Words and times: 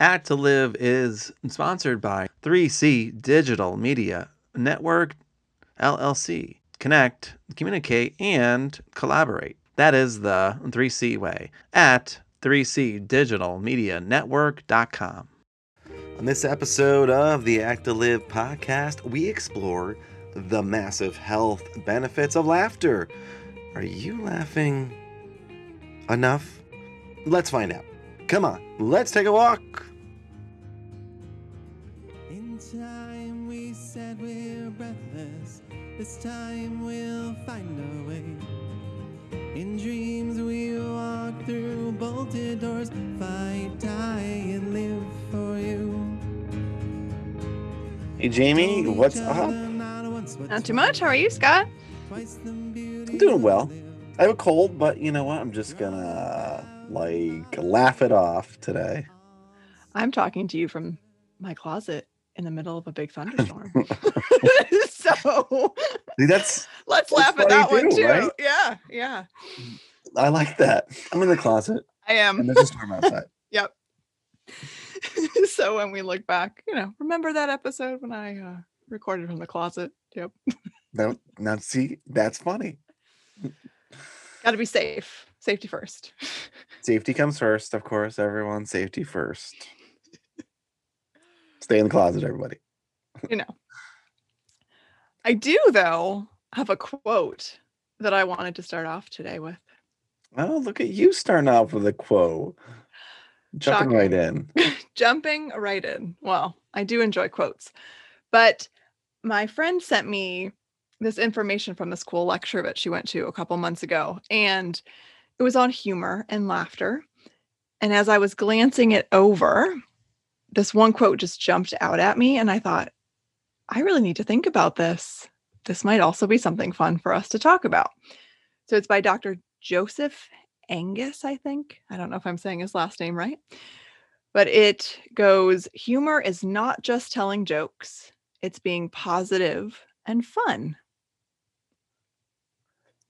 Act 0.00 0.26
to 0.28 0.34
Live 0.34 0.76
is 0.80 1.30
sponsored 1.48 2.00
by 2.00 2.28
3C 2.42 3.20
Digital 3.20 3.76
Media 3.76 4.30
Network 4.54 5.14
LLC. 5.78 6.56
Connect, 6.78 7.34
communicate, 7.54 8.14
and 8.18 8.80
collaborate. 8.94 9.58
That 9.76 9.94
is 9.94 10.22
the 10.22 10.58
3C 10.62 11.18
way 11.18 11.50
at 11.74 12.18
3cdigitalmedianetwork.com. 12.40 15.28
On 16.18 16.24
this 16.24 16.46
episode 16.46 17.10
of 17.10 17.44
the 17.44 17.60
Act 17.60 17.84
to 17.84 17.92
Live 17.92 18.26
podcast, 18.26 19.02
we 19.02 19.28
explore 19.28 19.98
the 20.34 20.62
massive 20.62 21.18
health 21.18 21.62
benefits 21.84 22.36
of 22.36 22.46
laughter. 22.46 23.06
Are 23.74 23.82
you 23.82 24.22
laughing 24.22 24.94
enough? 26.08 26.62
Let's 27.26 27.50
find 27.50 27.70
out. 27.70 27.84
Come 28.28 28.46
on, 28.46 28.62
let's 28.78 29.10
take 29.10 29.26
a 29.26 29.32
walk. 29.32 29.89
This 36.00 36.16
time 36.16 36.82
we'll 36.82 37.34
find 37.44 37.78
our 37.78 38.08
way. 38.08 38.24
In 39.54 39.76
dreams 39.76 40.40
we 40.40 40.80
walk 40.80 41.44
through 41.44 41.92
bolted 41.92 42.60
doors, 42.62 42.88
fight, 43.18 43.70
die, 43.78 44.46
and 44.48 44.72
live 44.72 45.04
for 45.30 45.58
you. 45.58 46.18
Hey, 48.16 48.30
Jamie, 48.30 48.88
what's 48.88 49.18
up? 49.18 49.50
Not 50.48 50.64
too 50.64 50.72
much. 50.72 51.00
How 51.00 51.08
are 51.08 51.14
you, 51.14 51.28
Scott? 51.28 51.68
I'm 52.10 53.18
doing 53.18 53.42
well. 53.42 53.70
I 54.18 54.22
have 54.22 54.30
a 54.30 54.36
cold, 54.36 54.78
but 54.78 54.96
you 54.96 55.12
know 55.12 55.24
what? 55.24 55.38
I'm 55.38 55.52
just 55.52 55.76
gonna 55.76 56.66
like 56.88 57.58
laugh 57.58 58.00
it 58.00 58.10
off 58.10 58.58
today. 58.60 59.04
I'm 59.94 60.12
talking 60.12 60.48
to 60.48 60.56
you 60.56 60.66
from 60.66 60.96
my 61.40 61.52
closet 61.52 62.08
in 62.40 62.44
the 62.44 62.50
middle 62.50 62.76
of 62.78 62.86
a 62.86 62.92
big 62.92 63.12
thunderstorm. 63.16 63.70
so 64.88 65.74
See, 66.18 66.26
that's 66.26 66.66
let's 66.86 67.10
That's 67.10 67.12
laugh 67.12 67.38
at 67.38 67.48
that 67.50 67.70
one 67.70 67.90
too, 67.90 67.96
too. 67.96 68.04
right? 68.06 68.30
Yeah, 68.38 68.76
yeah. 68.90 69.24
I 70.16 70.28
like 70.28 70.56
that. 70.56 70.88
I'm 71.12 71.22
in 71.22 71.28
the 71.28 71.36
closet 71.36 71.84
I 72.08 72.14
am. 72.14 72.40
and 72.40 72.48
there's 72.48 72.58
a 72.58 72.66
storm 72.66 72.92
outside. 72.92 73.24
Yep. 73.52 73.72
so 75.46 75.76
when 75.76 75.90
we 75.92 76.02
look 76.02 76.26
back, 76.26 76.62
you 76.66 76.74
know, 76.74 76.92
remember 76.98 77.32
that 77.32 77.48
episode 77.50 78.00
when 78.00 78.12
I 78.12 78.40
uh, 78.40 78.56
recorded 78.88 79.28
from 79.28 79.38
the 79.38 79.46
closet? 79.46 79.92
Yep. 80.16 80.32
Now, 80.92 81.16
now 81.38 81.56
see, 81.58 81.98
that's 82.06 82.38
funny. 82.38 82.78
Got 84.42 84.52
to 84.52 84.56
be 84.56 84.64
safe. 84.64 85.26
Safety 85.38 85.68
first. 85.68 86.12
Safety 86.80 87.14
comes 87.14 87.38
first, 87.38 87.74
of 87.74 87.84
course. 87.84 88.18
Everyone, 88.18 88.66
safety 88.66 89.04
first. 89.04 89.54
Stay 91.60 91.78
in 91.78 91.84
the 91.84 91.90
closet, 91.90 92.24
everybody. 92.24 92.56
you 93.28 93.36
know. 93.36 93.56
I 95.24 95.34
do 95.34 95.58
though 95.72 96.28
have 96.54 96.70
a 96.70 96.76
quote 96.76 97.58
that 97.98 98.14
I 98.14 98.24
wanted 98.24 98.56
to 98.56 98.62
start 98.62 98.86
off 98.86 99.10
today 99.10 99.38
with. 99.38 99.58
Oh, 100.36 100.58
look 100.58 100.80
at 100.80 100.88
you 100.88 101.12
starting 101.12 101.48
off 101.48 101.72
with 101.72 101.86
a 101.86 101.92
quote. 101.92 102.56
Jumping 103.58 103.90
right 103.90 104.12
in. 104.12 104.48
jumping 104.94 105.50
right 105.56 105.84
in. 105.84 106.16
Well, 106.20 106.56
I 106.72 106.84
do 106.84 107.00
enjoy 107.00 107.28
quotes, 107.28 107.72
but 108.30 108.68
my 109.22 109.46
friend 109.46 109.82
sent 109.82 110.08
me 110.08 110.52
this 111.00 111.18
information 111.18 111.74
from 111.74 111.90
this 111.90 112.04
cool 112.04 112.26
lecture 112.26 112.62
that 112.62 112.78
she 112.78 112.88
went 112.88 113.08
to 113.08 113.26
a 113.26 113.32
couple 113.32 113.56
months 113.56 113.82
ago, 113.82 114.20
and 114.30 114.80
it 115.38 115.42
was 115.42 115.56
on 115.56 115.70
humor 115.70 116.24
and 116.28 116.48
laughter. 116.48 117.04
And 117.80 117.92
as 117.92 118.08
I 118.08 118.18
was 118.18 118.34
glancing 118.34 118.92
it 118.92 119.08
over, 119.10 119.74
this 120.52 120.74
one 120.74 120.92
quote 120.92 121.18
just 121.18 121.40
jumped 121.40 121.74
out 121.80 122.00
at 122.00 122.18
me, 122.18 122.38
and 122.38 122.50
I 122.50 122.58
thought, 122.58 122.92
I 123.68 123.80
really 123.80 124.00
need 124.00 124.16
to 124.16 124.24
think 124.24 124.46
about 124.46 124.76
this. 124.76 125.28
This 125.64 125.84
might 125.84 126.00
also 126.00 126.26
be 126.26 126.38
something 126.38 126.72
fun 126.72 126.98
for 126.98 127.12
us 127.12 127.28
to 127.30 127.38
talk 127.38 127.64
about. 127.64 127.90
So 128.66 128.76
it's 128.76 128.86
by 128.86 129.00
Dr. 129.00 129.36
Joseph 129.60 130.28
Angus, 130.68 131.24
I 131.24 131.36
think. 131.36 131.80
I 131.90 131.96
don't 131.96 132.10
know 132.10 132.16
if 132.16 132.26
I'm 132.26 132.38
saying 132.38 132.60
his 132.60 132.74
last 132.74 133.00
name 133.00 133.14
right. 133.14 133.38
But 134.32 134.48
it 134.48 134.98
goes 135.14 135.68
humor 135.74 136.20
is 136.20 136.44
not 136.44 136.82
just 136.82 137.12
telling 137.12 137.44
jokes, 137.44 138.12
it's 138.42 138.58
being 138.58 138.88
positive 138.88 139.80
and 140.06 140.24
fun. 140.24 140.76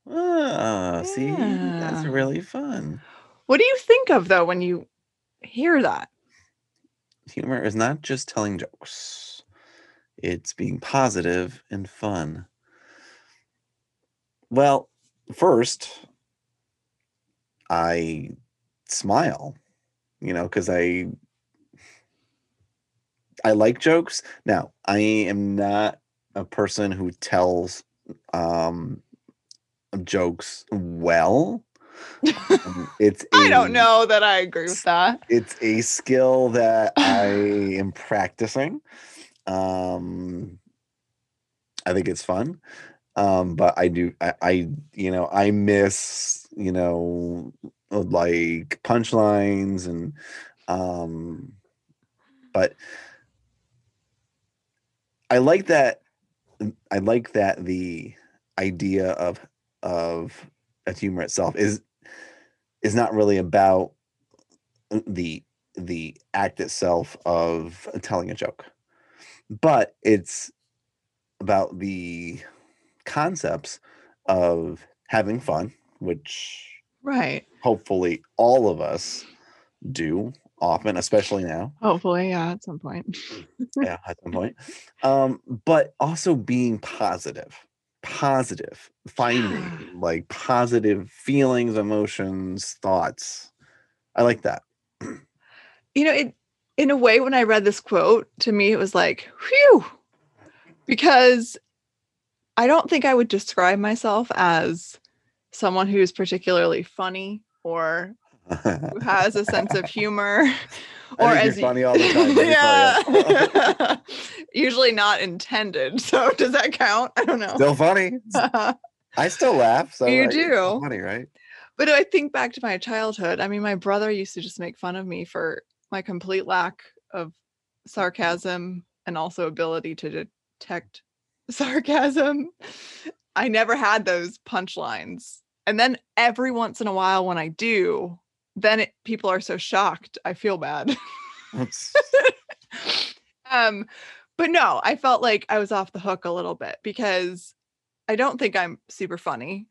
Ah, 0.08 1.02
see, 1.04 1.30
that's 1.30 2.06
really 2.06 2.40
fun. 2.40 3.00
What 3.46 3.58
do 3.58 3.64
you 3.64 3.76
think 3.78 4.10
of 4.10 4.28
though 4.28 4.44
when 4.44 4.62
you 4.62 4.86
hear 5.42 5.82
that? 5.82 6.08
Humor 7.30 7.62
is 7.62 7.76
not 7.76 8.02
just 8.02 8.28
telling 8.28 8.58
jokes, 8.58 9.42
it's 10.18 10.52
being 10.52 10.80
positive 10.80 11.62
and 11.70 11.88
fun. 11.88 12.46
Well, 14.50 14.88
first, 15.32 16.06
I 17.70 18.30
smile, 18.88 19.54
you 20.20 20.32
know, 20.34 20.44
because 20.44 20.68
I 20.68 21.06
I 23.44 23.52
like 23.52 23.78
jokes. 23.80 24.22
Now, 24.44 24.72
I 24.86 24.98
am 24.98 25.56
not 25.56 25.98
a 26.34 26.44
person 26.44 26.92
who 26.92 27.10
tells 27.10 27.82
um 28.32 29.02
jokes 30.04 30.64
well. 30.72 31.64
Um, 32.66 32.90
it's 33.00 33.24
I 33.32 33.48
don't 33.48 33.72
know 33.72 34.06
that 34.06 34.22
I 34.22 34.38
agree 34.38 34.68
with 34.68 34.82
that. 34.84 35.22
it's 35.28 35.56
a 35.62 35.80
skill 35.80 36.50
that 36.50 36.92
I 36.96 37.26
am 37.78 37.92
practicing. 37.92 38.80
Um, 39.46 40.58
I 41.86 41.92
think 41.92 42.08
it's 42.08 42.22
fun. 42.22 42.60
Um, 43.16 43.56
but 43.56 43.76
I 43.76 43.88
do, 43.88 44.14
I, 44.20 44.34
I, 44.40 44.68
you 44.94 45.10
know, 45.10 45.28
I 45.32 45.50
miss, 45.50 46.46
you 46.56 46.72
know, 46.72 47.52
like 47.90 48.80
punchlines 48.84 49.86
and, 49.86 50.12
um, 50.68 51.52
but 52.52 52.74
I 55.28 55.38
like 55.38 55.66
that. 55.66 56.02
I 56.90 56.98
like 56.98 57.32
that 57.32 57.64
the 57.64 58.14
idea 58.58 59.10
of, 59.12 59.40
of 59.82 60.50
a 60.86 60.92
humor 60.92 61.22
itself 61.22 61.56
is, 61.56 61.82
is 62.82 62.94
not 62.94 63.14
really 63.14 63.36
about 63.38 63.92
the 65.06 65.42
the 65.76 66.16
act 66.34 66.60
itself 66.60 67.16
of 67.24 67.88
telling 68.02 68.30
a 68.30 68.34
joke 68.34 68.66
but 69.60 69.94
it's 70.02 70.50
about 71.41 71.78
the 71.78 72.38
concepts 73.06 73.80
of 74.26 74.86
having 75.08 75.41
fun 75.41 75.72
which 76.00 76.66
Right. 77.02 77.46
hopefully 77.62 78.22
all 78.36 78.68
of 78.68 78.80
us 78.80 79.24
do 79.92 80.32
often 80.60 80.97
especially 80.98 81.44
now 81.44 81.72
Hopefully, 81.80 82.28
yeah, 82.30 82.50
at 82.50 82.62
some 82.64 82.78
point. 82.78 83.16
yeah 83.80 83.97
at 84.06 84.18
some 84.22 84.32
point 84.32 84.56
um 85.02 85.41
but 85.64 85.94
also 86.00 86.34
being 86.34 86.78
positive 86.78 87.56
positive 88.02 88.90
finding 89.06 90.00
like 90.00 90.28
positive 90.28 91.10
feelings 91.10 91.76
emotions 91.76 92.76
thoughts. 92.82 93.52
I 94.16 94.22
like 94.22 94.42
that. 94.42 94.62
You 95.92 96.04
know, 96.04 96.12
it 96.12 96.36
in 96.80 96.90
a 96.90 96.96
way, 96.96 97.20
when 97.20 97.34
I 97.34 97.42
read 97.42 97.64
this 97.64 97.80
quote, 97.80 98.26
to 98.40 98.52
me, 98.52 98.72
it 98.72 98.78
was 98.78 98.94
like, 98.94 99.28
whew, 99.48 99.84
because 100.86 101.58
I 102.56 102.66
don't 102.66 102.88
think 102.88 103.04
I 103.04 103.12
would 103.12 103.28
describe 103.28 103.78
myself 103.78 104.30
as 104.34 104.98
someone 105.52 105.88
who's 105.88 106.10
particularly 106.10 106.82
funny 106.82 107.42
or 107.64 108.14
who 108.92 108.98
has 109.02 109.36
a 109.36 109.44
sense 109.44 109.74
of 109.74 109.86
humor. 109.86 110.44
Or 111.18 111.32
as 111.34 111.58
you're 111.58 111.66
funny 111.66 111.82
all 111.82 111.98
the 111.98 112.08
time. 112.12 112.34
let 112.36 112.46
me 112.46 112.54
tell 112.54 112.78
ya. 112.78 113.74
yeah, 113.84 113.97
usually 114.54 114.92
not 114.92 115.20
intended. 115.20 116.00
So 116.00 116.30
does 116.30 116.52
that 116.52 116.72
count? 116.72 117.10
I 117.16 117.24
don't 117.24 117.41
know. 117.41 117.56
Still 117.56 117.74
funny. 117.74 118.12
I 119.16 119.28
still 119.28 119.54
laugh. 119.54 119.92
So 119.92 120.06
You 120.06 120.28
do. 120.30 120.78
funny, 120.80 121.00
right? 121.00 121.26
But 121.76 121.88
I 121.88 122.04
think 122.04 122.32
back 122.32 122.52
to 122.54 122.60
my 122.62 122.78
childhood. 122.78 123.41
I 123.41 123.48
mean, 123.48 123.60
my 123.60 123.74
brother 123.74 124.08
used 124.08 124.34
to 124.34 124.41
just 124.41 124.60
make 124.60 124.78
fun 124.78 124.94
of 124.94 125.04
me 125.04 125.24
for 125.24 125.64
my 125.91 126.00
complete 126.00 126.46
lack 126.46 126.84
of 127.12 127.32
sarcasm 127.88 128.84
and 129.04 129.18
also 129.18 129.48
ability 129.48 129.96
to 129.96 130.26
detect 130.60 131.03
sarcasm. 131.50 132.50
I 133.34 133.48
never 133.48 133.74
had 133.74 134.04
those 134.04 134.38
punchlines. 134.38 135.38
And 135.66 135.78
then 135.78 135.98
every 136.16 136.53
once 136.53 136.80
in 136.80 136.86
a 136.86 136.94
while 136.94 137.26
when 137.26 137.36
I 137.36 137.48
do, 137.48 138.18
then 138.62 138.80
it, 138.80 138.95
people 139.04 139.30
are 139.30 139.41
so 139.41 139.57
shocked. 139.57 140.18
I 140.24 140.34
feel 140.34 140.59
bad. 140.59 140.97
Um 143.51 143.86
but 144.39 144.51
no, 144.51 144.80
I 144.83 144.97
felt 144.97 145.21
like 145.21 145.45
I 145.48 145.59
was 145.59 145.71
off 145.71 145.92
the 145.92 145.98
hook 145.98 146.24
a 146.24 146.30
little 146.30 146.54
bit 146.54 146.78
because 146.83 147.54
I 148.09 148.16
don't 148.16 148.39
think 148.39 148.57
I'm 148.57 148.78
super 148.89 149.18
funny, 149.18 149.66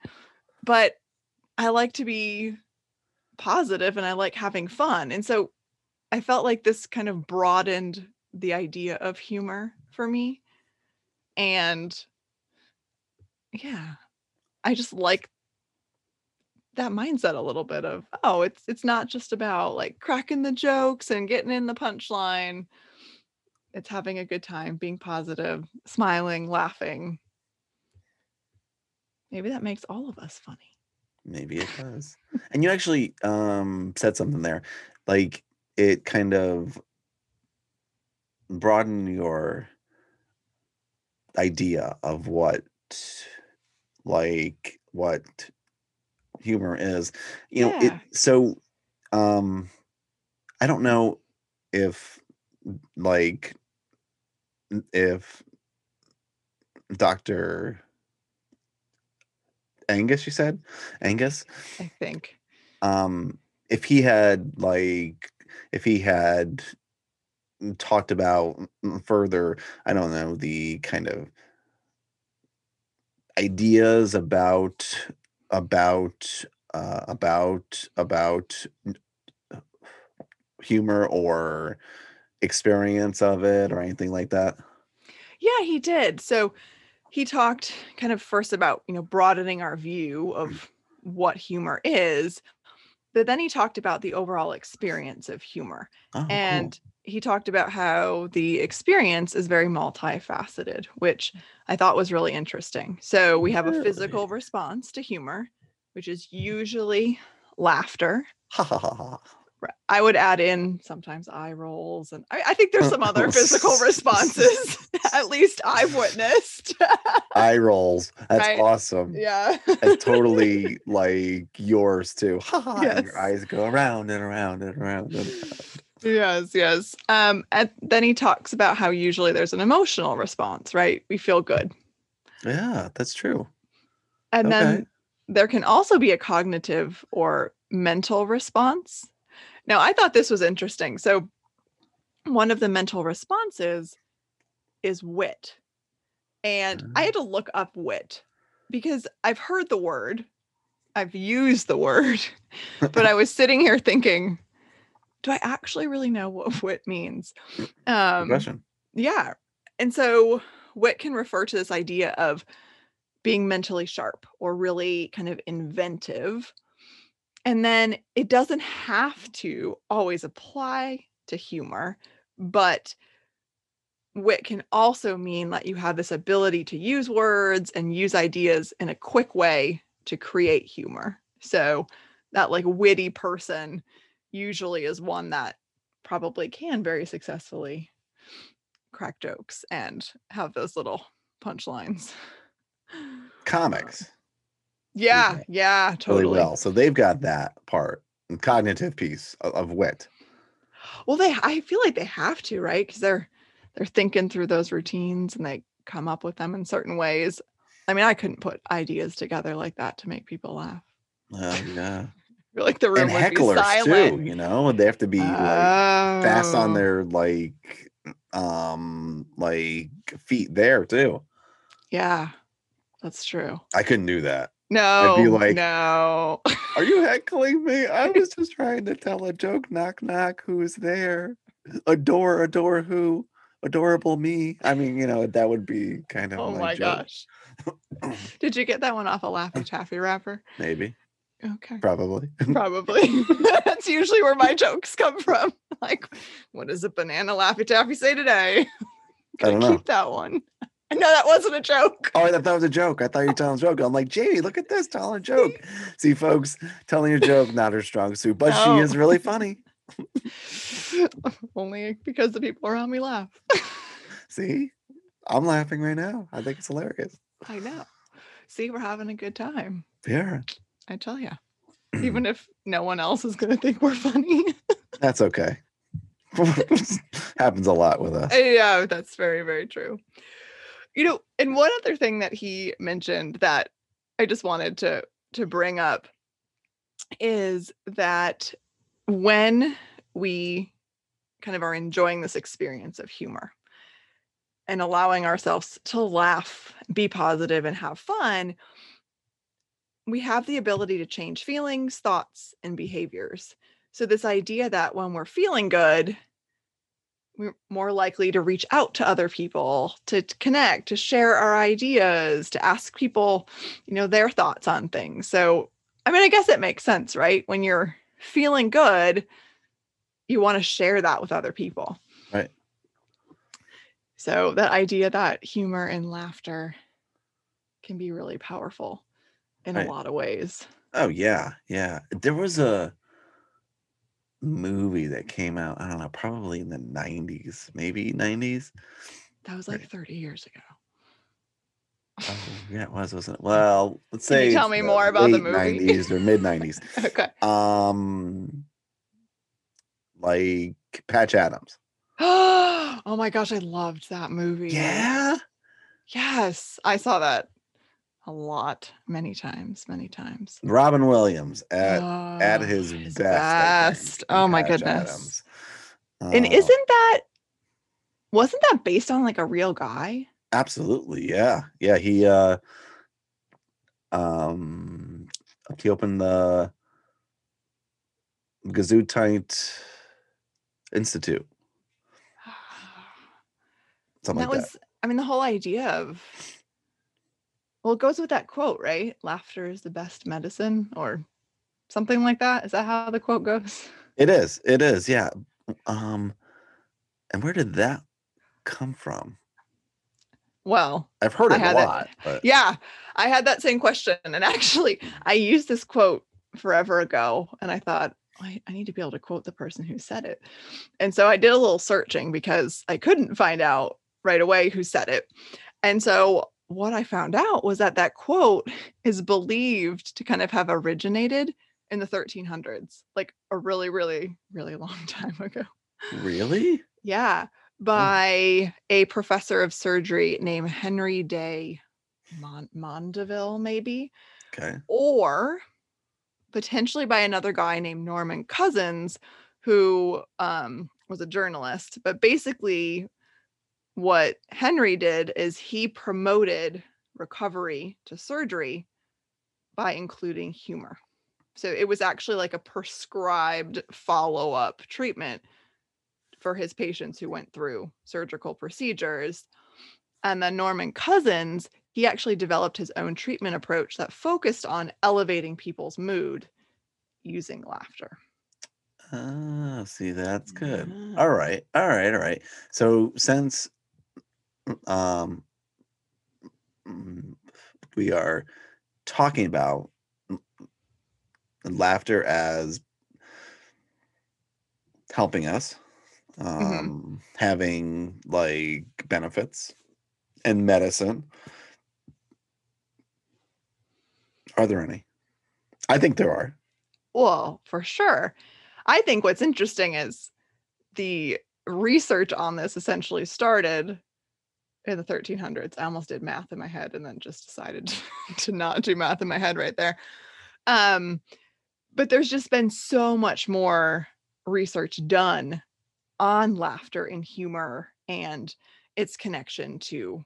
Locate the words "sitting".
153.34-153.60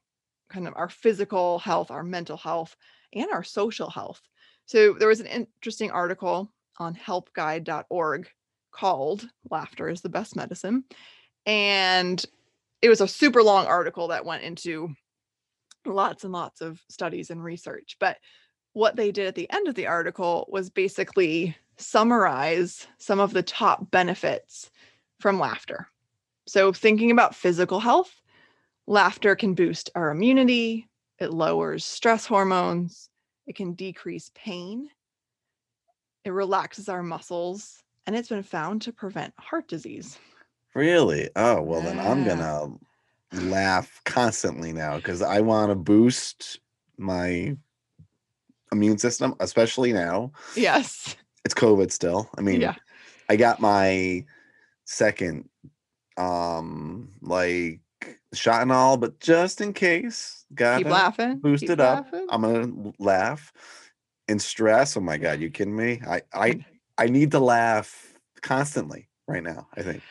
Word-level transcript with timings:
kind 0.50 0.68
of 0.68 0.74
our 0.76 0.90
physical 0.90 1.60
health, 1.60 1.92
our 1.92 2.04
mental 2.04 2.38
health, 2.38 2.76
and 3.14 3.28
our 3.32 3.44
social 3.44 3.90
health. 3.90 4.22
So 4.66 4.94
there 4.94 5.08
was 5.08 5.20
an 5.20 5.28
interesting 5.28 5.92
article 5.92 6.52
on 6.78 6.96
helpguide.org 6.96 8.30
called 8.72 9.28
Laughter 9.50 9.90
is 9.90 10.02
the 10.02 10.10
Best 10.10 10.36
Medicine. 10.36 10.84
And 11.46 12.24
it 12.84 12.90
was 12.90 13.00
a 13.00 13.08
super 13.08 13.42
long 13.42 13.66
article 13.66 14.10
that 14.10 14.26
went 14.26 14.44
into 14.44 14.94
lots 15.86 16.26
and 16.26 16.34
lots 16.34 16.60
of 16.60 16.82
studies 16.90 17.30
and 17.30 17.42
research. 17.42 17.96
But 17.98 18.18
what 18.74 18.98
they 18.98 19.10
did 19.10 19.26
at 19.26 19.36
the 19.36 19.50
end 19.50 19.70
of 19.70 19.76
the 19.76 19.88
article 19.88 20.46
was 20.52 20.70
basically 20.70 21.56
summarize 21.78 22.86
some 22.98 23.22
of 23.22 23.32
the 23.32 23.42
top 23.42 23.90
benefits 23.90 24.70
from 25.22 25.40
laughter. 25.40 25.88
So, 26.46 26.74
thinking 26.74 27.10
about 27.10 27.36
physical 27.36 27.80
health, 27.80 28.14
laughter 28.86 29.34
can 29.38 29.54
boost 29.54 29.90
our 29.96 30.12
immunity, 30.12 30.90
it 31.20 31.32
lowers 31.32 31.86
stress 31.86 32.26
hormones, 32.26 33.10
it 33.48 33.56
can 33.56 33.76
decrease 33.76 34.30
pain, 34.36 34.90
it 36.26 36.32
relaxes 36.32 36.90
our 36.90 37.02
muscles, 37.02 37.82
and 38.06 38.14
it's 38.14 38.28
been 38.28 38.44
found 38.44 38.82
to 38.82 38.92
prevent 38.92 39.34
heart 39.40 39.70
disease. 39.70 40.20
Really? 40.76 41.30
Oh, 41.36 41.62
well, 41.62 41.82
then 41.82 42.00
I'm 42.00 42.24
gonna 42.26 42.70
laugh 43.50 44.02
constantly 44.06 44.74
now 44.74 44.98
because 44.98 45.22
I 45.22 45.42
want 45.42 45.70
to 45.72 45.76
boost 45.76 46.60
my 46.98 47.56
immune 48.72 48.98
system, 48.98 49.36
especially 49.40 49.94
now. 49.94 50.32
Yes. 50.56 51.16
It's 51.46 51.54
COVID 51.54 51.92
still. 51.92 52.30
I 52.38 52.42
mean, 52.42 52.62
yeah. 52.62 52.76
I 53.30 53.36
got 53.36 53.60
my 53.60 54.26
second, 54.86 55.50
um, 56.18 57.10
like 57.22 57.80
shot 58.34 58.62
and 58.64 58.72
all, 58.72 58.98
but 58.98 59.20
just 59.20 59.62
in 59.62 59.74
case, 59.74 60.46
gotta 60.54 60.84
Keep 60.84 60.92
laughing. 60.92 61.40
boost 61.40 61.64
it 61.64 61.80
up. 61.80 62.06
laughing. 62.06 62.28
I'm 62.30 62.42
gonna 62.42 62.94
laugh 63.00 63.54
and 64.28 64.42
stress. 64.42 64.98
Oh 64.98 65.02
my 65.02 65.18
god, 65.18 65.40
you 65.40 65.50
kidding 65.50 65.76
me? 65.76 66.02
I 66.08 66.22
I 66.34 66.66
I 66.98 67.08
need 67.08 67.32
to 67.32 67.40
laugh 67.40 68.14
constantly 68.42 69.08
right 69.28 69.44
now. 69.44 69.68
I 69.76 69.82
think. 69.84 70.02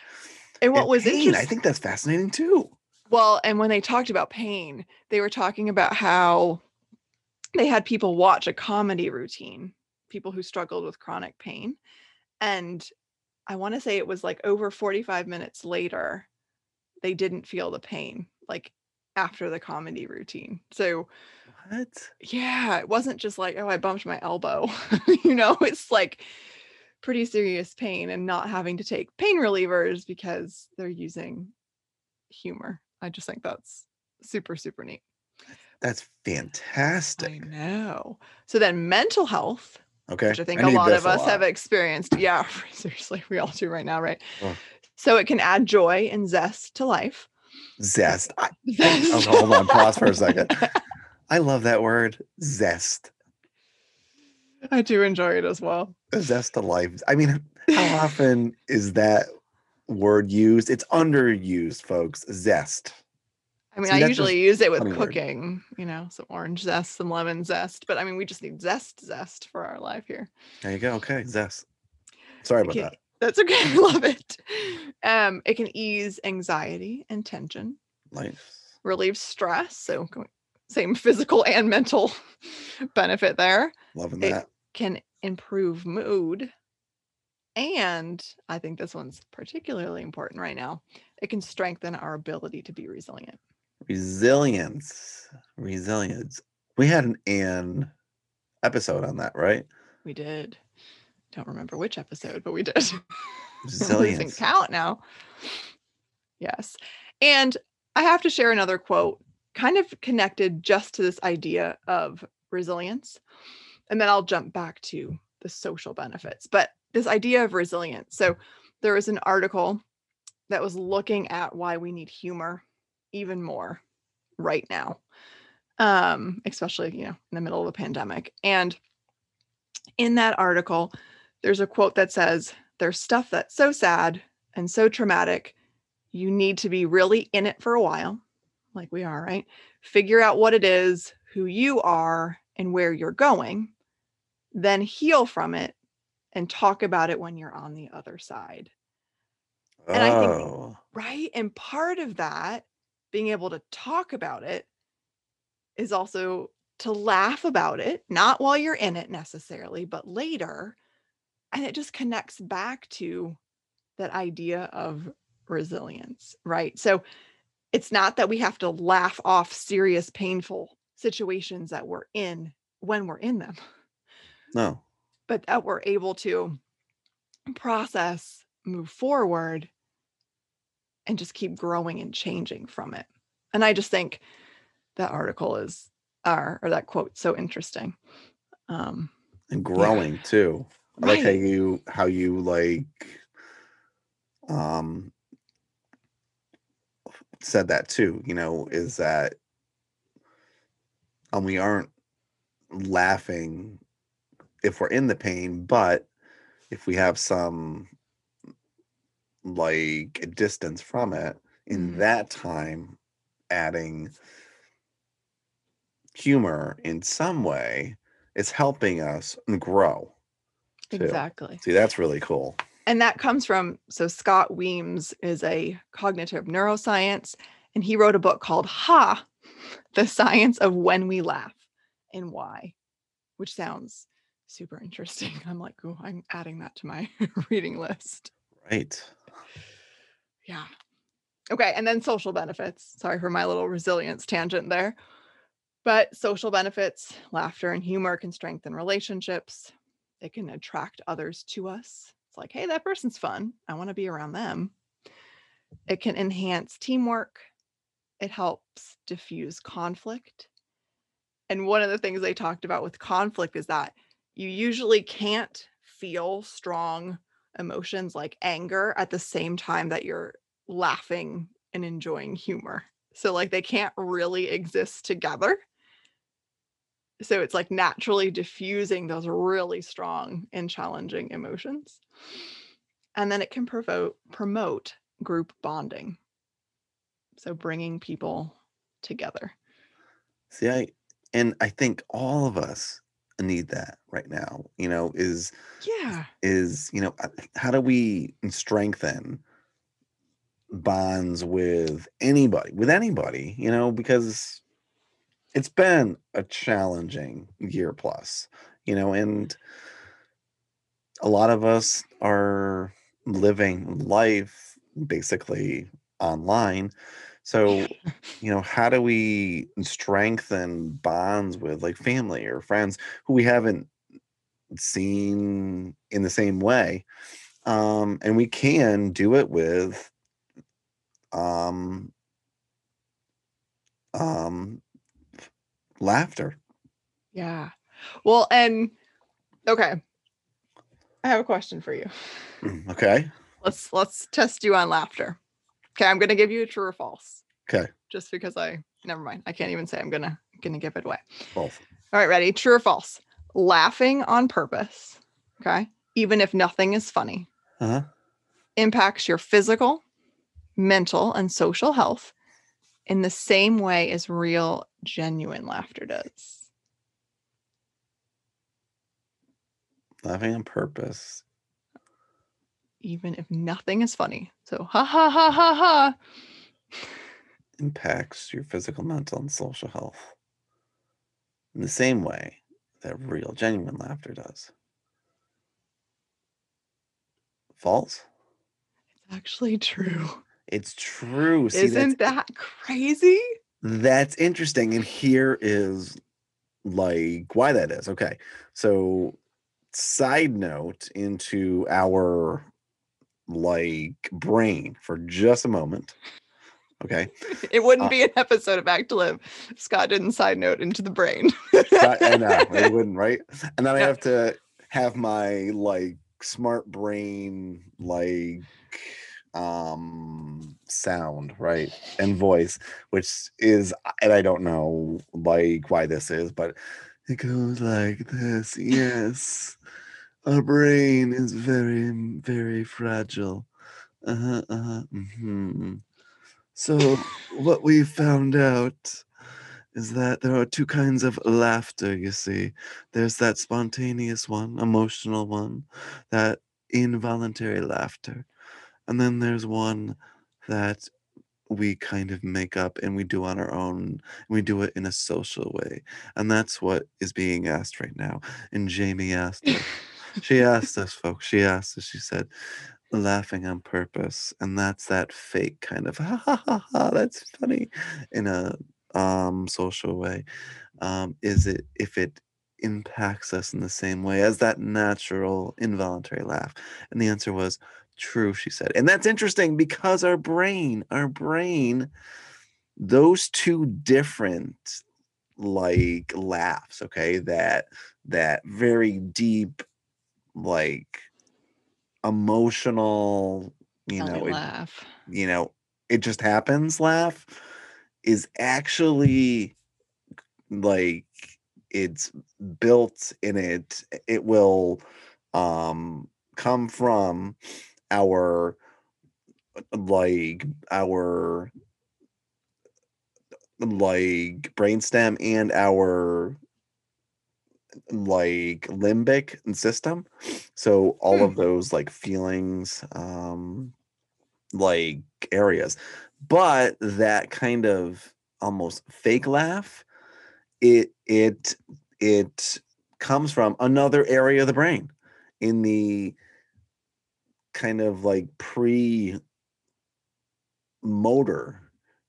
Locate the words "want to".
13.57-13.83, 253.75-253.95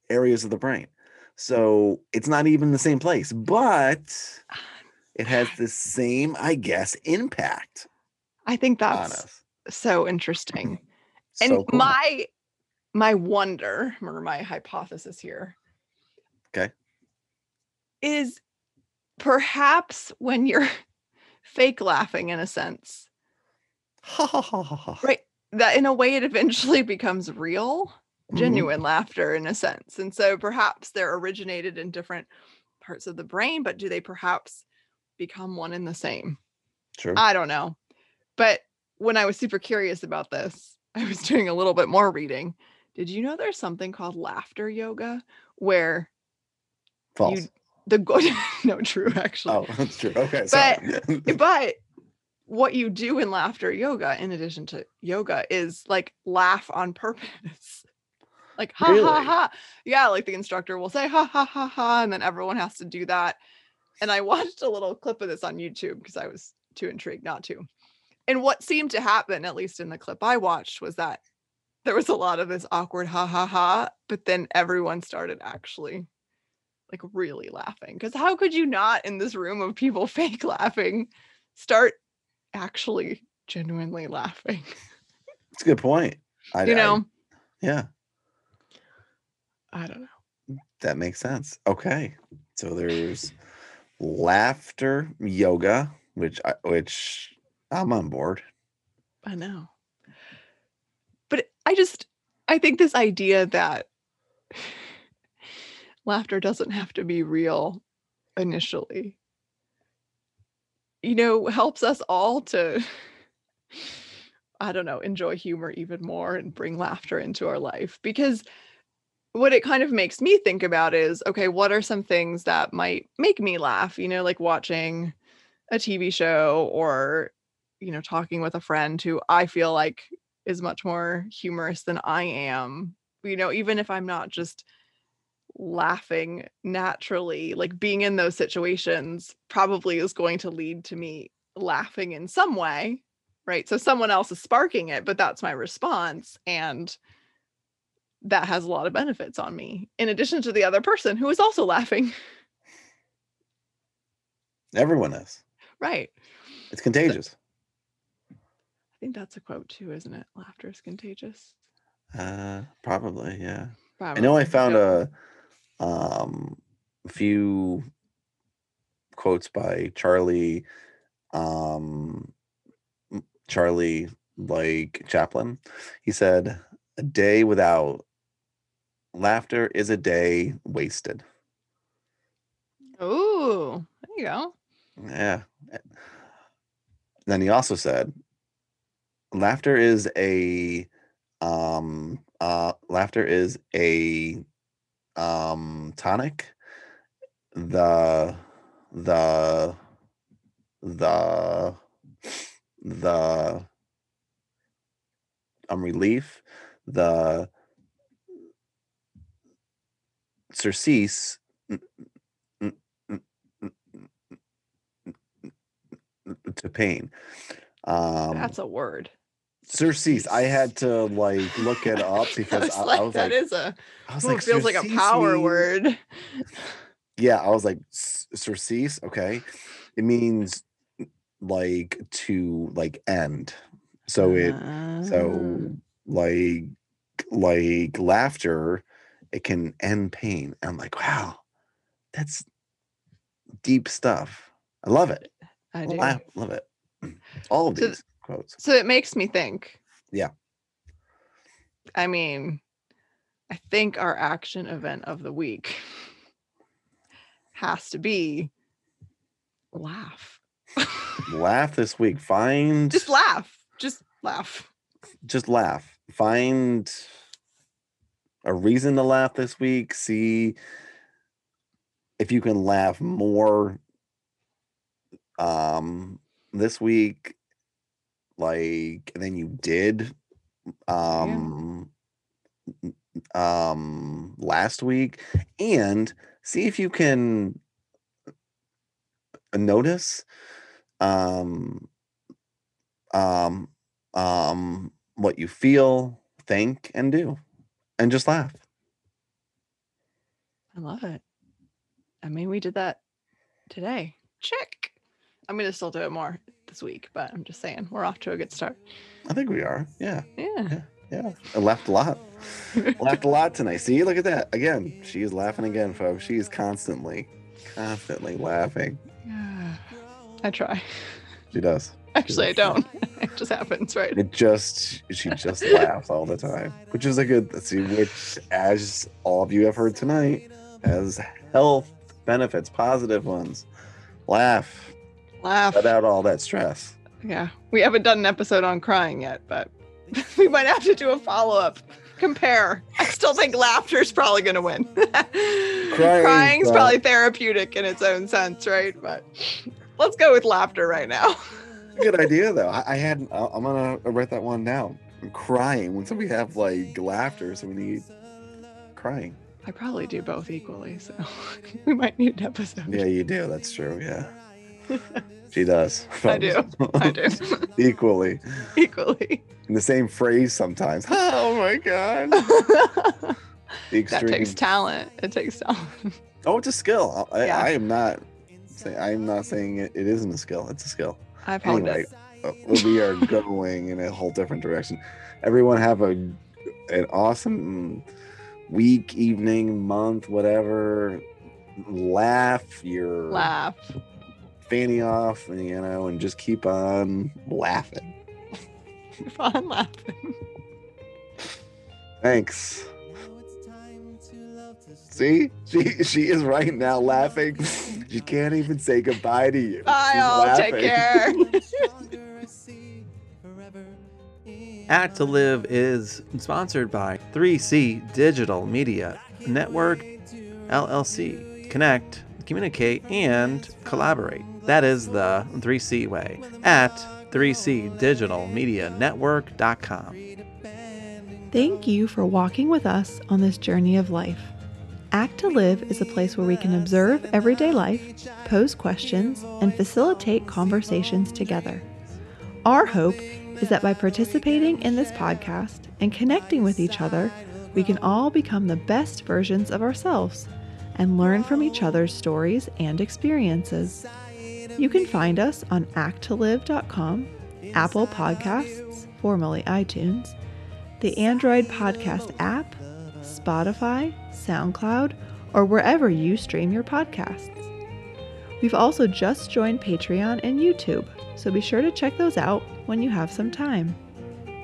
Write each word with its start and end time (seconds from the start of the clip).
areas 0.09 0.43
of 0.43 0.49
the 0.49 0.57
brain. 0.57 0.87
So 1.35 1.99
it's 2.13 2.27
not 2.27 2.47
even 2.47 2.71
the 2.71 2.77
same 2.77 2.99
place 2.99 3.33
but 3.33 4.43
it 5.15 5.27
has 5.27 5.49
the 5.51 5.67
same 5.67 6.35
i 6.39 6.55
guess 6.55 6.95
impact 7.05 7.87
I 8.45 8.55
think 8.55 8.79
that's 8.79 9.43
so 9.69 10.07
interesting. 10.07 10.79
And 11.41 11.65
cool. 11.65 11.67
my 11.71 12.27
my 12.93 13.13
wonder 13.15 13.95
or 14.01 14.21
my 14.21 14.41
hypothesis 14.43 15.19
here 15.19 15.55
Okay. 16.55 16.73
is 18.01 18.41
perhaps 19.19 20.11
when 20.19 20.45
you're 20.45 20.67
fake 21.43 21.81
laughing 21.81 22.29
in 22.29 22.39
a 22.39 22.47
sense, 22.47 23.07
right? 25.03 25.19
That 25.51 25.77
in 25.77 25.85
a 25.85 25.93
way 25.93 26.15
it 26.15 26.23
eventually 26.23 26.81
becomes 26.93 27.31
real, 27.31 27.91
Mhm. 28.31 28.37
genuine 28.37 28.81
laughter 28.81 29.35
in 29.35 29.47
a 29.47 29.55
sense. 29.55 29.99
And 29.99 30.13
so 30.13 30.37
perhaps 30.37 30.91
they're 30.91 31.15
originated 31.15 31.77
in 31.77 31.91
different 31.91 32.27
parts 32.81 33.07
of 33.07 33.15
the 33.15 33.23
brain, 33.23 33.63
but 33.63 33.77
do 33.77 33.89
they 33.89 34.01
perhaps 34.01 34.65
become 35.17 35.55
one 35.55 35.73
and 35.73 35.87
the 35.87 35.93
same? 35.93 36.37
True. 36.97 37.13
I 37.17 37.33
don't 37.33 37.47
know. 37.47 37.75
But 38.35 38.61
when 38.97 39.17
I 39.17 39.25
was 39.25 39.37
super 39.37 39.59
curious 39.59 40.03
about 40.03 40.29
this, 40.31 40.75
I 40.95 41.05
was 41.05 41.19
doing 41.23 41.49
a 41.49 41.53
little 41.53 41.73
bit 41.73 41.89
more 41.89 42.11
reading. 42.11 42.55
Did 42.95 43.09
you 43.09 43.23
know 43.23 43.35
there's 43.35 43.57
something 43.57 43.91
called 43.91 44.15
laughter 44.15 44.69
yoga 44.69 45.23
where 45.55 46.09
False. 47.15 47.47
the 47.87 47.97
go 47.97 48.19
no 48.63 48.81
true 48.81 49.11
actually. 49.15 49.55
Oh, 49.55 49.65
that's 49.77 49.97
true. 49.97 50.13
Okay. 50.15 50.45
But- 50.51 51.37
But 51.37 51.75
what 52.45 52.73
you 52.75 52.89
do 52.89 53.19
in 53.19 53.31
laughter 53.31 53.71
yoga 53.71 54.21
in 54.21 54.31
addition 54.31 54.65
to 54.67 54.85
yoga 55.01 55.45
is 55.49 55.83
like 55.87 56.13
laugh 56.25 56.69
on 56.73 56.93
purpose. 56.93 57.85
Like 58.57 58.73
ha 58.75 58.85
ha 58.85 58.91
Really? 58.91 59.25
ha. 59.25 59.51
Yeah, 59.85 60.07
like 60.09 60.25
the 60.27 60.35
instructor 60.35 60.77
will 60.77 60.89
say 60.89 61.07
ha 61.07 61.25
ha 61.25 61.45
ha 61.45 61.67
ha 61.67 62.03
and 62.03 62.13
then 62.13 62.21
everyone 62.21 62.57
has 62.57 62.75
to 62.75 62.85
do 62.85 63.05
that. 63.07 63.37
And 64.01 64.11
I 64.11 64.21
watched 64.21 64.61
a 64.61 64.69
little 64.69 64.95
clip 64.95 65.21
of 65.21 65.29
this 65.29 65.43
on 65.43 65.57
YouTube 65.57 65.97
because 65.99 66.17
I 66.17 66.27
was 66.27 66.53
too 66.75 66.87
intrigued 66.89 67.23
not 67.23 67.43
to. 67.45 67.65
and 68.27 68.41
what 68.41 68.63
seemed 68.63 68.91
to 68.91 69.01
happen, 69.01 69.45
at 69.45 69.55
least 69.55 69.79
in 69.79 69.89
the 69.89 69.97
clip 69.97 70.23
I 70.23 70.37
watched, 70.37 70.81
was 70.81 70.95
that 70.95 71.19
there 71.85 71.95
was 71.95 72.09
a 72.09 72.15
lot 72.15 72.39
of 72.39 72.47
this 72.47 72.65
awkward 72.71 73.07
ha 73.07 73.25
ha 73.25 73.45
ha, 73.45 73.89
but 74.07 74.25
then 74.25 74.47
everyone 74.55 75.01
started 75.01 75.39
actually 75.41 76.05
like 76.91 77.01
really 77.13 77.49
laughing. 77.51 77.95
Because 77.95 78.13
how 78.13 78.35
could 78.35 78.53
you 78.53 78.65
not 78.65 79.05
in 79.05 79.17
this 79.17 79.35
room 79.35 79.61
of 79.61 79.75
people 79.75 80.07
fake 80.19 80.43
laughing 80.43 81.07
start 81.55 81.93
actually 82.53 83.23
genuinely 83.47 84.07
laughing? 84.07 84.63
It's 85.51 85.61
a 85.61 85.65
good 85.65 85.77
point. 85.79 86.15
I, 86.55 86.63
you 86.65 86.73
I- 86.73 86.77
know, 86.77 87.05
yeah, 87.61 87.83
I 89.71 89.87
don't 89.87 90.01
know. 90.01 90.57
that 90.81 90.97
makes 90.97 91.19
sense. 91.19 91.59
Okay, 91.67 92.15
so 92.55 92.73
there's 92.75 93.33
laughter 94.03 95.09
yoga, 95.19 95.91
which 96.13 96.39
I, 96.43 96.53
which 96.63 97.33
I'm 97.71 97.93
on 97.93 98.09
board. 98.09 98.41
I 99.25 99.35
know. 99.35 99.69
But 101.29 101.47
I 101.65 101.75
just 101.75 102.07
I 102.47 102.57
think 102.59 102.77
this 102.77 102.95
idea 102.95 103.45
that 103.47 103.87
laughter 106.05 106.39
doesn't 106.39 106.71
have 106.71 106.91
to 106.93 107.03
be 107.03 107.23
real 107.23 107.81
initially 108.35 109.15
you 111.03 111.15
know 111.15 111.45
helps 111.47 111.83
us 111.83 112.01
all 112.09 112.41
to 112.41 112.83
I 114.59 114.71
don't 114.71 114.85
know, 114.85 114.99
enjoy 114.99 115.35
humor 115.35 115.71
even 115.71 116.01
more 116.01 116.35
and 116.35 116.53
bring 116.53 116.77
laughter 116.77 117.19
into 117.19 117.49
our 117.49 117.59
life 117.59 117.99
because 118.01 118.43
what 119.33 119.53
it 119.53 119.63
kind 119.63 119.83
of 119.83 119.91
makes 119.91 120.21
me 120.21 120.37
think 120.37 120.63
about 120.63 120.93
is 120.93 121.21
okay, 121.27 121.47
what 121.47 121.71
are 121.71 121.81
some 121.81 122.03
things 122.03 122.43
that 122.43 122.71
might 122.71 123.09
make 123.17 123.39
me 123.39 123.57
laugh, 123.57 123.97
you 123.97 124.07
know, 124.07 124.23
like 124.23 124.39
watching 124.39 125.13
a 125.71 125.75
TV 125.75 126.13
show 126.13 126.69
or 126.71 127.31
you 127.79 127.91
know, 127.91 128.01
talking 128.01 128.41
with 128.41 128.55
a 128.55 128.61
friend 128.61 129.01
who 129.01 129.19
I 129.27 129.45
feel 129.45 129.73
like 129.73 130.03
is 130.45 130.61
much 130.61 130.85
more 130.85 131.25
humorous 131.29 131.83
than 131.83 131.99
I 132.03 132.23
am. 132.23 132.95
You 133.23 133.35
know, 133.35 133.51
even 133.51 133.77
if 133.77 133.89
I'm 133.89 134.05
not 134.05 134.29
just 134.29 134.63
laughing 135.55 136.47
naturally, 136.63 137.53
like 137.53 137.77
being 137.77 138.01
in 138.01 138.15
those 138.15 138.35
situations 138.35 139.35
probably 139.49 139.99
is 139.99 140.13
going 140.13 140.39
to 140.39 140.49
lead 140.49 140.85
to 140.85 140.95
me 140.95 141.31
laughing 141.55 142.13
in 142.13 142.27
some 142.27 142.55
way. 142.55 143.03
Right. 143.45 143.67
So 143.67 143.75
someone 143.75 144.11
else 144.11 144.31
is 144.31 144.41
sparking 144.41 144.87
it, 144.87 145.03
but 145.03 145.17
that's 145.17 145.43
my 145.43 145.51
response. 145.51 146.37
And 146.47 146.95
that 148.23 148.45
has 148.47 148.63
a 148.63 148.67
lot 148.69 148.87
of 148.87 148.93
benefits 148.93 149.37
on 149.39 149.55
me, 149.55 149.89
in 149.97 150.09
addition 150.09 150.41
to 150.41 150.51
the 150.51 150.63
other 150.63 150.81
person 150.81 151.17
who 151.17 151.29
is 151.29 151.39
also 151.39 151.65
laughing. 151.65 152.13
Everyone 154.75 155.13
is. 155.13 155.43
Right. 155.79 156.09
It's 156.71 156.81
contagious. 156.81 157.35
I 158.31 158.35
think 158.99 159.15
that's 159.15 159.35
a 159.37 159.41
quote 159.41 159.67
too, 159.69 159.91
isn't 159.91 160.13
it? 160.13 160.25
Laughter 160.35 160.69
is 160.69 160.81
contagious. 160.81 161.53
Uh, 162.17 162.61
probably, 162.83 163.37
yeah. 163.39 163.67
I 163.99 164.19
know 164.19 164.37
I 164.37 164.45
found 164.45 164.75
Yeah. 164.75 165.05
a 165.79 165.83
um 165.83 166.57
few 167.07 167.83
quotes 169.15 169.49
by 169.49 169.91
Charlie 169.95 170.65
um 171.33 172.33
Charlie 173.47 174.09
like 174.37 175.03
Chaplin. 175.07 175.59
He 176.01 176.11
said, 176.11 176.59
"A 176.97 177.03
day 177.03 177.43
without 177.43 178.05
laughter 179.13 179.67
is 179.75 179.89
a 179.89 179.97
day 179.97 180.53
wasted." 180.65 181.23
Oh, 182.99 183.85
there 184.01 184.17
you 184.17 184.23
go. 184.25 184.53
Yeah. 185.03 185.43
Then 187.25 187.41
he 187.41 187.49
also 187.49 187.75
said, 187.75 188.13
laughter 189.33 189.75
is 189.75 190.09
a 190.17 190.87
um 191.41 192.19
uh 192.39 192.73
laughter 192.89 193.25
is 193.25 193.59
a 193.75 194.37
um 195.15 195.93
tonic. 195.95 196.47
The 197.55 198.35
the 198.91 199.75
the 200.81 201.75
the 202.81 203.67
um 205.69 205.83
relief, 205.83 206.43
the 206.87 207.49
surcease 210.63 211.39
to 216.55 216.69
pain. 216.69 217.11
Um 217.83 218.35
That's 218.35 218.59
a 218.59 218.65
word. 218.65 219.09
surcease. 219.65 220.25
I 220.27 220.41
had 220.43 220.75
to 220.77 221.05
like 221.05 221.57
look 221.59 221.85
it 221.85 221.99
up 222.01 222.27
I 222.31 222.33
because 222.35 222.61
was 222.67 222.77
I, 222.77 222.83
like, 222.83 222.99
I 222.99 223.03
was 223.03 223.13
that 223.13 223.31
like, 223.31 223.43
is 223.43 223.51
a 223.51 223.75
I 224.07 224.15
was 224.15 224.23
like, 224.25 224.37
it 224.37 224.43
feels 224.43 224.63
like 224.63 224.75
a 224.75 224.87
power 224.95 225.33
means- 225.33 225.43
word. 225.43 225.97
Yeah, 227.17 227.37
I 227.37 227.49
was 227.49 227.63
like, 227.63 227.77
"S- 227.91 228.25
surcease. 228.33 228.99
Okay, 229.03 229.43
it 229.95 230.03
means 230.03 230.63
like 231.41 232.01
to 232.25 232.71
like 232.73 233.03
end. 233.05 233.53
So 234.07 234.33
it 234.35 234.55
so 235.05 235.21
Ah. 235.29 235.77
like 236.07 236.63
like 237.29 237.99
laughter, 237.99 238.83
it 239.33 239.43
can 239.43 239.73
end 239.81 240.11
pain. 240.13 240.55
I'm 240.63 240.77
like, 240.77 240.95
wow, 240.99 241.39
that's 242.13 242.45
deep 243.63 243.89
stuff. 243.89 244.51
I 244.85 244.91
love 244.91 245.09
it. 245.09 245.31
I 245.73 245.81
I 245.83 245.85
do. 245.87 245.97
laugh, 245.97 246.21
love 246.35 246.51
it. 246.51 246.63
Mm. 247.03 247.17
All 247.49 247.67
of 247.67 247.75
So 247.75 247.87
these 247.87 248.03
quotes. 248.21 248.55
So 248.59 248.73
it 248.73 248.85
makes 248.85 249.15
me 249.15 249.27
think. 249.27 249.79
Yeah. 250.11 250.29
I 251.95 252.07
mean, 252.07 252.59
I 253.51 253.59
think 253.71 253.97
our 253.99 254.15
action 254.15 254.67
event 254.67 255.05
of 255.05 255.23
the 255.23 255.33
week 255.33 255.75
has 257.53 257.89
to 257.89 257.97
be 257.97 258.51
laugh. 259.73 260.39
Laugh 261.33 261.75
this 261.75 261.97
week. 261.97 262.19
Find 262.19 262.91
Just 262.91 263.09
laugh. 263.09 263.57
Just 263.79 264.03
laugh. 264.21 264.71
just 265.25 265.47
laugh. 265.49 265.97
Find 266.11 266.91
a 268.43 268.53
reason 268.53 268.95
to 268.95 269.03
laugh 269.03 269.33
this 269.33 269.59
week. 269.59 269.93
See 269.93 270.55
if 272.19 272.31
you 272.31 272.41
can 272.41 272.63
laugh 272.63 273.01
more 273.01 273.79
um 275.39 276.19
this 276.53 276.79
week 276.79 277.35
like 278.37 279.11
than 279.15 279.35
you 279.35 279.47
did 279.61 280.13
um 280.87 281.89
n- 282.83 282.93
um 283.35 284.35
last 284.37 284.83
week 284.83 285.21
and 285.59 286.13
see 286.43 286.65
if 286.67 286.77
you 286.79 286.89
can 286.89 287.59
notice 289.55 290.23
um 290.99 291.87
um 293.13 293.67
um 294.13 294.91
what 295.15 295.37
you 295.39 295.47
feel 295.47 296.21
think 296.47 296.91
and 296.93 297.11
do 297.11 297.37
and 298.03 298.11
just 298.11 298.27
laugh 298.27 298.53
I 300.75 300.79
love 300.79 301.03
it. 301.03 301.21
I 302.23 302.29
mean, 302.29 302.49
we 302.49 302.59
did 302.59 302.73
that 302.73 303.01
today. 303.69 304.15
Check. 304.41 304.91
I'm 305.47 305.55
gonna 305.57 305.71
still 305.71 305.91
do 305.91 305.99
it 305.99 306.11
more 306.11 306.39
this 306.65 306.81
week, 306.81 307.09
but 307.13 307.31
I'm 307.31 307.43
just 307.43 307.61
saying 307.61 307.89
we're 307.91 308.03
off 308.05 308.17
to 308.21 308.31
a 308.31 308.37
good 308.37 308.51
start. 308.51 308.75
i 309.29 309.33
think 309.33 309.49
we 309.51 309.61
are 309.61 309.85
yeah 309.99 310.23
Yeah. 310.35 310.81
yeah 311.11 311.31
i 311.55 311.59
laughed 311.59 311.87
a 311.87 311.91
lot 311.91 312.17
laughed 312.99 313.23
a 313.25 313.27
lot 313.27 313.53
tonight 313.53 313.77
see 313.77 314.03
look 314.03 314.17
at 314.17 314.23
that 314.23 314.49
again 314.51 314.99
she 315.03 315.21
is 315.21 315.31
laughing 315.31 315.65
again 315.65 315.93
folks 315.93 316.23
she 316.25 316.35
is 316.37 316.49
constantly 316.49 317.27
constantly 317.75 318.35
laughing 318.37 318.97
I 320.43 320.49
try. 320.51 320.81
she 321.53 321.61
does 321.61 321.91
Actually, 322.15 322.47
I 322.47 322.53
don't. 322.53 322.85
it 323.33 323.37
just 323.37 323.51
happens, 323.51 323.95
right? 323.95 324.17
it 324.17 324.31
just 324.31 325.03
she 325.11 325.29
just 325.31 325.63
laughs 325.73 326.09
all 326.09 326.25
the 326.25 326.37
time 326.37 326.71
which 326.91 327.05
is 327.05 327.17
a 327.17 327.25
good 327.25 327.51
let's 327.53 327.67
see 327.67 327.81
which 327.81 328.37
as 328.51 329.09
all 329.23 329.41
of 329.43 329.51
you 329.51 329.65
have 329.65 329.75
heard 329.75 329.95
tonight 329.95 330.49
has 330.83 331.19
health 331.51 331.91
benefits 332.25 332.69
positive 332.69 333.25
ones 333.25 333.65
laugh 334.27 334.91
Laugh. 335.41 335.75
let 335.75 335.85
out 335.85 336.03
all 336.05 336.21
that 336.23 336.39
stress 336.39 336.93
Yeah. 337.23 337.49
We 337.71 337.81
haven't 337.81 338.03
done 338.03 338.19
an 338.19 338.25
episode 338.25 338.63
on 338.63 338.79
crying 338.81 339.21
yet, 339.21 339.41
but 339.47 339.69
we 340.37 340.47
might 340.47 340.67
have 340.67 340.83
to 340.83 340.93
do 340.95 341.09
a 341.11 341.19
follow 341.19 341.57
up. 341.59 341.79
Compare. 342.17 342.83
I 342.99 343.05
still 343.05 343.33
think 343.33 343.55
laughter 343.55 343.97
is 343.97 344.11
probably 344.11 344.41
going 344.41 344.55
to 344.55 344.61
win. 344.61 344.83
Crying's 345.95 346.69
uh, 346.69 346.71
probably 346.73 346.99
therapeutic 346.99 347.75
in 347.75 347.83
its 347.85 348.01
own 348.01 348.27
sense, 348.27 348.67
right? 348.67 348.95
But 349.01 349.23
let's 349.97 350.15
go 350.15 350.31
with 350.33 350.45
laughter 350.45 350.87
right 350.87 351.09
now. 351.09 351.35
good 352.01 352.19
idea 352.19 352.51
though 352.53 352.69
i, 352.69 352.83
I 352.87 352.95
had 352.97 353.27
I- 353.31 353.47
i'm 353.53 353.63
gonna 353.63 353.97
write 354.05 354.29
that 354.31 354.43
one 354.43 354.63
down 354.63 354.97
I'm 355.21 355.31
crying 355.31 355.95
when 355.95 356.05
somebody 356.05 356.27
have 356.29 356.55
like 356.57 356.97
laughter 356.97 357.55
so 357.55 357.67
we 357.67 357.73
need 357.75 358.03
crying 358.95 359.35
I 359.65 359.71
probably 359.71 360.05
do 360.07 360.21
both 360.21 360.51
equally, 360.51 360.99
so 360.99 361.13
we 361.85 361.93
might 361.93 362.19
need 362.19 362.41
an 362.41 362.47
episode. 362.47 362.93
yeah 362.93 363.05
you 363.05 363.23
do 363.23 363.47
that's 363.47 363.71
true 363.71 363.97
yeah 364.01 364.27
She 365.51 365.63
does. 365.63 366.07
I 366.25 366.37
do. 366.39 366.67
I 366.95 367.11
do. 367.11 367.27
Equally. 367.77 368.39
Equally. 368.75 369.43
In 369.69 369.75
the 369.75 369.81
same 369.81 370.07
phrase 370.07 370.51
sometimes. 370.51 371.05
Oh 371.09 371.55
my 371.57 371.75
god. 371.77 372.31
that 372.31 374.27
takes 374.27 374.53
talent. 374.55 375.11
It 375.21 375.31
takes 375.31 375.59
talent. 375.59 375.79
oh, 376.47 376.57
it's 376.57 376.67
a 376.67 376.71
skill. 376.71 377.29
I, 377.31 377.45
Yeah. 377.45 377.57
I 377.59 377.69
am 377.69 377.87
not 377.87 378.19
saying 378.65 378.97
I 378.97 379.13
am 379.13 379.25
not 379.27 379.45
saying 379.45 379.77
it, 379.77 379.91
it 379.95 380.07
isn't 380.07 380.31
a 380.33 380.37
skill. 380.37 380.67
It's 380.69 380.85
a 380.85 380.89
skill. 380.89 381.17
I've 381.45 381.63
honed 381.63 381.87
Anyway, 381.87 382.05
uh, 382.43 382.51
we 382.83 382.99
are 382.99 383.15
going 383.27 383.89
in 383.89 383.99
a 383.99 384.11
whole 384.11 384.31
different 384.31 384.61
direction. 384.61 384.99
Everyone 385.43 385.77
have 385.77 386.01
a 386.01 386.11
an 386.89 387.05
awesome 387.11 388.03
week, 388.69 389.15
evening, 389.15 389.85
month, 389.85 390.29
whatever. 390.29 391.21
Laugh 391.87 392.83
your 392.83 393.31
Laugh. 393.31 393.75
fanny 394.69 395.01
off, 395.01 395.47
you 395.47 395.81
know, 395.81 396.07
and 396.07 396.19
just 396.19 396.37
keep 396.37 396.65
on 396.65 397.31
laughing. 397.47 398.13
Keep 399.17 399.39
on 399.39 399.69
laughing. 399.69 400.35
Thanks. 402.23 402.83
See, 405.13 405.51
she 405.65 406.03
she 406.03 406.27
is 406.29 406.43
right 406.43 406.73
now 406.73 406.99
laughing. 406.99 407.63
She 408.09 408.19
can't 408.19 408.55
even 408.55 408.79
say 408.79 408.99
goodbye 409.01 409.51
to 409.51 409.59
you. 409.59 409.83
Bye, 409.83 410.09
She's 410.13 410.23
all. 410.23 410.57
Take 410.57 410.73
laughing. 410.73 411.51
care. 411.51 411.61
Act 414.89 415.17
to 415.17 415.25
Live 415.25 415.65
is 415.69 416.23
sponsored 416.39 416.89
by 416.89 417.19
3C 417.31 418.11
Digital 418.13 418.65
Media 418.65 419.19
Network 419.47 419.99
LLC. 420.69 421.69
Connect, 421.69 422.23
communicate, 422.47 423.05
and 423.11 423.69
collaborate. 423.83 424.41
That 424.65 424.83
is 424.83 425.09
the 425.09 425.45
3C 425.53 426.07
way 426.07 426.41
at 426.63 426.91
3cdigitalmedianetwork.com. 427.31 430.19
Thank 431.51 431.87
you 431.87 432.07
for 432.07 432.25
walking 432.25 432.69
with 432.69 432.87
us 432.87 433.21
on 433.29 433.41
this 433.41 433.59
journey 433.59 433.95
of 433.97 434.09
life. 434.09 434.39
Act 435.13 435.37
to 435.37 435.47
Live 435.47 435.83
is 435.91 436.01
a 436.01 436.07
place 436.07 436.35
where 436.35 436.47
we 436.47 436.57
can 436.57 436.73
observe 436.73 437.23
everyday 437.33 437.71
life, 437.71 438.27
pose 438.45 438.73
questions, 438.73 439.43
and 439.61 439.71
facilitate 439.71 440.47
conversations 440.47 441.31
together. 441.31 441.83
Our 442.65 442.87
hope 442.87 443.19
is 443.61 443.69
that 443.69 443.83
by 443.83 443.93
participating 443.93 444.81
in 444.81 444.95
this 444.95 445.11
podcast 445.11 445.81
and 445.99 446.11
connecting 446.11 446.63
with 446.63 446.79
each 446.79 446.99
other, 446.99 447.31
we 447.75 447.83
can 447.83 447.99
all 447.99 448.31
become 448.31 448.65
the 448.65 448.75
best 448.75 449.23
versions 449.23 449.69
of 449.69 449.83
ourselves 449.83 450.47
and 450.95 451.19
learn 451.19 451.43
from 451.43 451.61
each 451.61 451.83
other's 451.83 452.11
stories 452.11 452.67
and 452.79 452.99
experiences. 452.99 454.07
You 454.79 454.89
can 454.89 455.05
find 455.05 455.37
us 455.37 455.63
on 455.69 455.85
acttolive.com, 455.93 457.27
Apple 457.75 458.07
Podcasts, 458.07 459.07
formerly 459.21 459.61
iTunes, 459.63 460.33
the 461.01 461.15
Android 461.19 461.65
Podcast 461.65 462.33
app, 462.39 462.75
Spotify, 463.23 464.13
SoundCloud, 464.31 465.13
or 465.53 465.65
wherever 465.65 466.09
you 466.09 466.37
stream 466.37 466.71
your 466.71 466.83
podcasts. 466.83 467.51
We've 468.61 468.73
also 468.73 469.07
just 469.07 469.51
joined 469.51 469.81
Patreon 469.81 470.39
and 470.43 470.59
YouTube, 470.59 471.07
so 471.35 471.51
be 471.51 471.61
sure 471.61 471.81
to 471.81 471.91
check 471.91 472.17
those 472.17 472.37
out 472.37 472.63
when 472.85 473.01
you 473.01 473.09
have 473.09 473.31
some 473.31 473.51
time. 473.51 473.95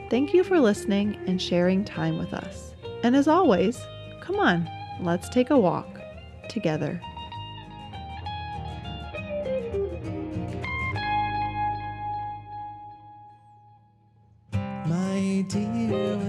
Thank 0.09 0.33
you 0.33 0.43
for 0.43 0.59
listening 0.59 1.17
and 1.27 1.41
sharing 1.41 1.83
time 1.83 2.17
with 2.17 2.33
us. 2.33 2.73
And 3.03 3.15
as 3.15 3.27
always, 3.27 3.79
come 4.21 4.39
on, 4.39 4.69
let's 5.01 5.29
take 5.29 5.49
a 5.49 5.57
walk 5.57 5.99
together. 6.49 7.01
My 14.53 15.45
dear, 15.47 16.28